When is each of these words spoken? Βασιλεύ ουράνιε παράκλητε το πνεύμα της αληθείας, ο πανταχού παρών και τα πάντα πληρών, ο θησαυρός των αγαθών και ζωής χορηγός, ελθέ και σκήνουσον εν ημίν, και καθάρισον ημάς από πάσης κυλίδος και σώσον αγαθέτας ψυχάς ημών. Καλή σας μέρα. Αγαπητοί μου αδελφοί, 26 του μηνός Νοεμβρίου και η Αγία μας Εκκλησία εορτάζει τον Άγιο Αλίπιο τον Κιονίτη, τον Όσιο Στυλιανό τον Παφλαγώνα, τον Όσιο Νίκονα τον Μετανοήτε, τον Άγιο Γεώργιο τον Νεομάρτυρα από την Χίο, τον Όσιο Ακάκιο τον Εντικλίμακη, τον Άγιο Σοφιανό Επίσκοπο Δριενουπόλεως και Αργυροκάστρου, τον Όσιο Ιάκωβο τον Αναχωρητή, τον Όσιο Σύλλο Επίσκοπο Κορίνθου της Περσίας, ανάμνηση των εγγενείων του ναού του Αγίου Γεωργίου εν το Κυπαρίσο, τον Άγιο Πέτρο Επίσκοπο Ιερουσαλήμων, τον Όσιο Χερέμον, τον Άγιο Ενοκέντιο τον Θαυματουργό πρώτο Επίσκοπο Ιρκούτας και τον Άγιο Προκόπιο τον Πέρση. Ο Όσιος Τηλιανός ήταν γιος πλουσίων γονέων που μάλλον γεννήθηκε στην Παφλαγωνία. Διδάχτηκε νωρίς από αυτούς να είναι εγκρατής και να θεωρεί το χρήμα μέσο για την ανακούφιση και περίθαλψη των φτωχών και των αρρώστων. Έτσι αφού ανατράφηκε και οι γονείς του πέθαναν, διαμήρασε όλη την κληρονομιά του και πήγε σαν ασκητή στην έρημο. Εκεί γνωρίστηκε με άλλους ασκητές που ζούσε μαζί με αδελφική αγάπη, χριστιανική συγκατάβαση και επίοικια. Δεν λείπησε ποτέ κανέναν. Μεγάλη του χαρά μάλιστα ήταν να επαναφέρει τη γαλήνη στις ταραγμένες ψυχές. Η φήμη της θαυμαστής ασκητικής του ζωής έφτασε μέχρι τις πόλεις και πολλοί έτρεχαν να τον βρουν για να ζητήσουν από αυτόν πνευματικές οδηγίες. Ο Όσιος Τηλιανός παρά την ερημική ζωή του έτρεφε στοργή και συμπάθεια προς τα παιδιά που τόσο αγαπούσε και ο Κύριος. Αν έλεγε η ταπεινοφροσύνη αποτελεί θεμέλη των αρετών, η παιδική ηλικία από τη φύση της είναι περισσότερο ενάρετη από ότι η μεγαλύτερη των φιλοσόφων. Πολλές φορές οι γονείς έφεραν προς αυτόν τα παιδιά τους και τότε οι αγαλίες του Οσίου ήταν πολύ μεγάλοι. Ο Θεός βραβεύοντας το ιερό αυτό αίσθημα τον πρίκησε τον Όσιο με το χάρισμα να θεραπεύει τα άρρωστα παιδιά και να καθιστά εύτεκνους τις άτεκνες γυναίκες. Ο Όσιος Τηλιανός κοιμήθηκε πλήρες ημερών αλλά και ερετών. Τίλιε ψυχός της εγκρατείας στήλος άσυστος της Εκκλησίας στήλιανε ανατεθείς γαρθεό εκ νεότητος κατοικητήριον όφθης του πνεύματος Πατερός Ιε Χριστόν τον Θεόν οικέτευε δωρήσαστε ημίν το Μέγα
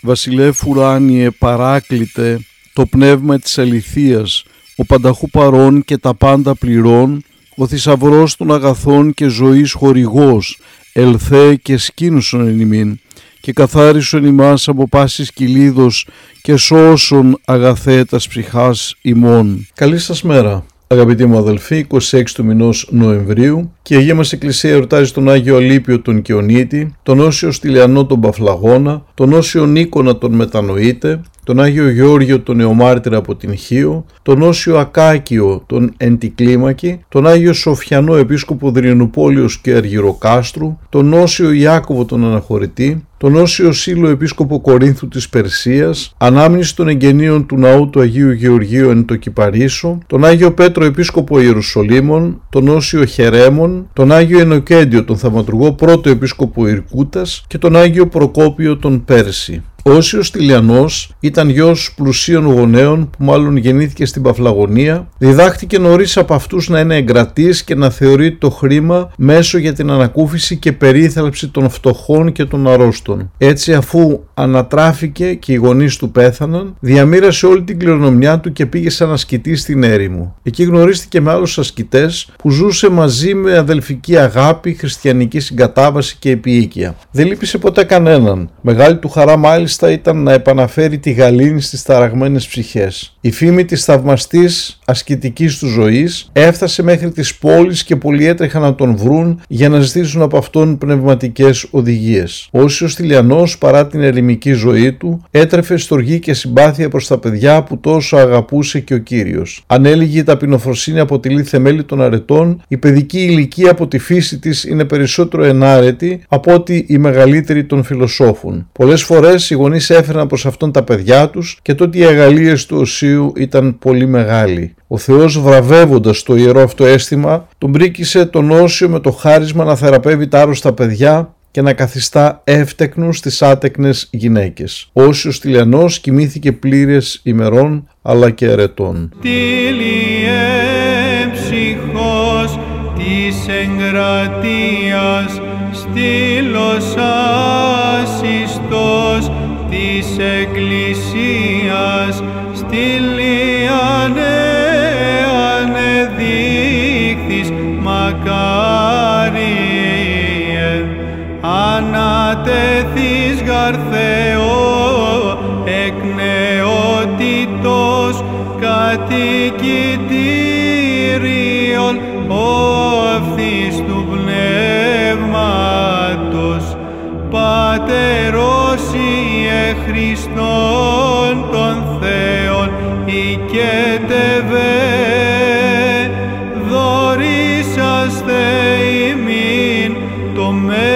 Βασιλεύ 0.00 0.52
ουράνιε 0.66 1.30
παράκλητε 1.30 2.40
το 2.72 2.86
πνεύμα 2.86 3.38
της 3.38 3.58
αληθείας, 3.58 4.44
ο 4.76 4.84
πανταχού 4.84 5.30
παρών 5.30 5.84
και 5.84 5.98
τα 5.98 6.14
πάντα 6.14 6.54
πληρών, 6.54 7.24
ο 7.56 7.66
θησαυρός 7.66 8.36
των 8.36 8.52
αγαθών 8.52 9.14
και 9.14 9.26
ζωής 9.26 9.72
χορηγός, 9.72 10.58
ελθέ 10.98 11.54
και 11.54 11.76
σκήνουσον 11.76 12.46
εν 12.46 12.60
ημίν, 12.60 12.98
και 13.40 13.52
καθάρισον 13.52 14.24
ημάς 14.24 14.68
από 14.68 14.88
πάσης 14.88 15.32
κυλίδος 15.32 16.06
και 16.42 16.56
σώσον 16.56 17.40
αγαθέτας 17.44 18.28
ψυχάς 18.28 18.94
ημών. 19.02 19.66
Καλή 19.74 19.98
σας 19.98 20.22
μέρα. 20.22 20.64
Αγαπητοί 20.86 21.26
μου 21.26 21.38
αδελφοί, 21.38 21.86
26 22.10 22.22
του 22.34 22.44
μηνός 22.44 22.88
Νοεμβρίου 22.90 23.72
και 23.82 23.94
η 23.94 23.96
Αγία 23.96 24.14
μας 24.14 24.32
Εκκλησία 24.32 24.70
εορτάζει 24.70 25.12
τον 25.12 25.28
Άγιο 25.28 25.56
Αλίπιο 25.56 26.00
τον 26.00 26.22
Κιονίτη, 26.22 26.94
τον 27.02 27.20
Όσιο 27.20 27.52
Στυλιανό 27.52 28.06
τον 28.06 28.20
Παφλαγώνα, 28.20 29.04
τον 29.14 29.32
Όσιο 29.32 29.66
Νίκονα 29.66 30.16
τον 30.16 30.34
Μετανοήτε, 30.34 31.20
τον 31.46 31.60
Άγιο 31.60 31.90
Γεώργιο 31.90 32.40
τον 32.40 32.56
Νεομάρτυρα 32.56 33.16
από 33.16 33.34
την 33.36 33.56
Χίο, 33.56 34.04
τον 34.22 34.42
Όσιο 34.42 34.78
Ακάκιο 34.78 35.62
τον 35.66 35.92
Εντικλίμακη, 35.96 37.00
τον 37.08 37.26
Άγιο 37.26 37.52
Σοφιανό 37.52 38.16
Επίσκοπο 38.16 38.70
Δριενουπόλεως 38.70 39.58
και 39.58 39.74
Αργυροκάστρου, 39.74 40.78
τον 40.88 41.12
Όσιο 41.12 41.52
Ιάκωβο 41.52 42.04
τον 42.04 42.24
Αναχωρητή, 42.24 43.04
τον 43.16 43.34
Όσιο 43.34 43.72
Σύλλο 43.72 44.08
Επίσκοπο 44.08 44.60
Κορίνθου 44.60 45.08
της 45.08 45.28
Περσίας, 45.28 46.14
ανάμνηση 46.16 46.76
των 46.76 46.88
εγγενείων 46.88 47.46
του 47.46 47.56
ναού 47.56 47.90
του 47.90 48.00
Αγίου 48.00 48.30
Γεωργίου 48.30 48.90
εν 48.90 49.04
το 49.04 49.16
Κυπαρίσο, 49.16 49.98
τον 50.06 50.24
Άγιο 50.24 50.52
Πέτρο 50.52 50.84
Επίσκοπο 50.84 51.40
Ιερουσαλήμων, 51.40 52.42
τον 52.50 52.68
Όσιο 52.68 53.04
Χερέμον, 53.04 53.88
τον 53.92 54.12
Άγιο 54.12 54.38
Ενοκέντιο 54.38 55.04
τον 55.04 55.16
Θαυματουργό 55.16 55.72
πρώτο 55.72 56.10
Επίσκοπο 56.10 56.68
Ιρκούτας 56.68 57.44
και 57.46 57.58
τον 57.58 57.76
Άγιο 57.76 58.06
Προκόπιο 58.06 58.76
τον 58.76 59.04
Πέρση. 59.04 59.62
Ο 59.86 59.90
Όσιος 59.90 60.30
Τηλιανός 60.30 61.14
ήταν 61.20 61.48
γιος 61.48 61.94
πλουσίων 61.96 62.44
γονέων 62.44 63.10
που 63.10 63.24
μάλλον 63.24 63.56
γεννήθηκε 63.56 64.06
στην 64.06 64.22
Παφλαγωνία. 64.22 65.08
Διδάχτηκε 65.18 65.78
νωρίς 65.78 66.16
από 66.16 66.34
αυτούς 66.34 66.68
να 66.68 66.80
είναι 66.80 66.96
εγκρατής 66.96 67.64
και 67.64 67.74
να 67.74 67.90
θεωρεί 67.90 68.36
το 68.36 68.50
χρήμα 68.50 69.10
μέσο 69.16 69.58
για 69.58 69.72
την 69.72 69.90
ανακούφιση 69.90 70.56
και 70.56 70.72
περίθαλψη 70.72 71.48
των 71.48 71.70
φτωχών 71.70 72.32
και 72.32 72.44
των 72.44 72.68
αρρώστων. 72.68 73.30
Έτσι 73.38 73.74
αφού 73.74 74.20
ανατράφηκε 74.38 75.34
και 75.34 75.52
οι 75.52 75.56
γονείς 75.56 75.96
του 75.96 76.10
πέθαναν, 76.10 76.76
διαμήρασε 76.80 77.46
όλη 77.46 77.62
την 77.62 77.78
κληρονομιά 77.78 78.40
του 78.40 78.52
και 78.52 78.66
πήγε 78.66 78.90
σαν 78.90 79.12
ασκητή 79.12 79.56
στην 79.56 79.82
έρημο. 79.82 80.36
Εκεί 80.42 80.64
γνωρίστηκε 80.64 81.20
με 81.20 81.30
άλλους 81.30 81.58
ασκητές 81.58 82.28
που 82.38 82.50
ζούσε 82.50 82.90
μαζί 82.90 83.34
με 83.34 83.56
αδελφική 83.56 84.16
αγάπη, 84.16 84.74
χριστιανική 84.74 85.40
συγκατάβαση 85.40 86.16
και 86.18 86.30
επίοικια. 86.30 86.96
Δεν 87.10 87.26
λείπησε 87.26 87.58
ποτέ 87.58 87.84
κανέναν. 87.84 88.50
Μεγάλη 88.60 88.96
του 88.96 89.08
χαρά 89.08 89.36
μάλιστα 89.36 89.90
ήταν 89.90 90.22
να 90.22 90.32
επαναφέρει 90.32 90.98
τη 90.98 91.10
γαλήνη 91.10 91.60
στις 91.60 91.82
ταραγμένες 91.82 92.46
ψυχές. 92.46 93.16
Η 93.20 93.30
φήμη 93.30 93.64
της 93.64 93.84
θαυμαστής 93.84 94.78
ασκητικής 94.84 95.58
του 95.58 95.66
ζωής 95.66 96.28
έφτασε 96.32 96.82
μέχρι 96.82 97.10
τις 97.10 97.36
πόλεις 97.36 97.84
και 97.84 97.96
πολλοί 97.96 98.26
έτρεχαν 98.26 98.62
να 98.62 98.74
τον 98.74 98.96
βρουν 98.96 99.40
για 99.48 99.68
να 99.68 99.80
ζητήσουν 99.80 100.22
από 100.22 100.38
αυτόν 100.38 100.78
πνευματικές 100.78 101.66
οδηγίες. 101.70 102.48
Ο 102.52 102.60
Όσιος 102.60 102.94
Τηλιανός 102.94 103.58
παρά 103.58 103.86
την 103.86 104.02
ερημική 104.26 104.52
ζωή 104.52 104.92
του 104.92 105.22
έτρεφε 105.30 105.76
στοργή 105.76 106.18
και 106.18 106.34
συμπάθεια 106.34 106.88
προς 106.88 107.06
τα 107.06 107.18
παιδιά 107.18 107.62
που 107.62 107.78
τόσο 107.78 108.16
αγαπούσε 108.16 108.80
και 108.80 108.94
ο 108.94 108.98
Κύριος. 108.98 109.64
Αν 109.66 109.84
έλεγε 109.84 110.18
η 110.18 110.22
ταπεινοφροσύνη 110.22 111.00
αποτελεί 111.00 111.42
θεμέλη 111.42 111.84
των 111.84 112.02
αρετών, 112.02 112.62
η 112.68 112.76
παιδική 112.76 113.18
ηλικία 113.18 113.70
από 113.70 113.88
τη 113.88 113.98
φύση 113.98 114.38
της 114.38 114.64
είναι 114.64 114.84
περισσότερο 114.84 115.44
ενάρετη 115.44 116.20
από 116.28 116.54
ότι 116.54 116.84
η 116.88 116.98
μεγαλύτερη 116.98 117.64
των 117.64 117.82
φιλοσόφων. 117.82 118.68
Πολλές 118.72 119.02
φορές 119.02 119.50
οι 119.50 119.54
γονείς 119.54 119.90
έφεραν 119.90 120.26
προς 120.26 120.46
αυτόν 120.46 120.72
τα 120.72 120.82
παιδιά 120.82 121.30
τους 121.30 121.58
και 121.62 121.74
τότε 121.74 121.98
οι 121.98 122.04
αγαλίες 122.04 122.66
του 122.66 122.76
Οσίου 122.76 123.32
ήταν 123.36 123.78
πολύ 123.78 124.06
μεγάλοι. 124.06 124.74
Ο 124.88 124.98
Θεός 124.98 125.40
βραβεύοντας 125.40 126.22
το 126.22 126.36
ιερό 126.36 126.62
αυτό 126.62 126.86
αίσθημα 126.86 127.48
τον 127.58 127.72
πρίκησε 127.72 128.26
τον 128.26 128.50
Όσιο 128.50 128.88
με 128.88 129.00
το 129.00 129.10
χάρισμα 129.10 129.64
να 129.64 129.76
θεραπεύει 129.76 130.28
τα 130.28 130.40
άρρωστα 130.40 130.72
παιδιά 130.72 131.35
και 131.56 131.62
να 131.62 131.72
καθιστά 131.72 132.40
εύτεκνους 132.44 133.20
τις 133.20 133.42
άτεκνες 133.42 134.08
γυναίκες. 134.10 134.88
Ο 134.92 135.02
Όσιος 135.02 135.40
Τηλιανός 135.40 136.00
κοιμήθηκε 136.00 136.52
πλήρες 136.52 137.20
ημερών 137.22 137.88
αλλά 138.02 138.30
και 138.30 138.46
ερετών. 138.46 139.12
Τίλιε 139.20 140.38
ψυχός 141.32 142.58
της 142.96 143.36
εγκρατείας 143.48 145.40
στήλος 145.72 146.94
άσυστος 148.02 149.30
της 149.70 150.18
Εκκλησίας 150.42 152.22
στήλιανε 152.54 153.45
ανατεθείς 163.66 163.96
γαρθεό 164.06 165.38
εκ 165.86 165.98
νεότητος 166.14 167.44
κατοικητήριον 168.60 169.14
όφθης 172.28 173.76
του 173.76 173.98
πνεύματος 174.10 175.44
Πατερός 177.30 178.82
Ιε 178.92 179.74
Χριστόν 179.86 181.34
τον 181.52 181.76
Θεόν 182.00 182.70
οικέτευε 183.04 184.74
δωρήσαστε 186.68 188.40
ημίν 189.10 189.92
το 190.34 190.46
Μέγα 190.50 190.95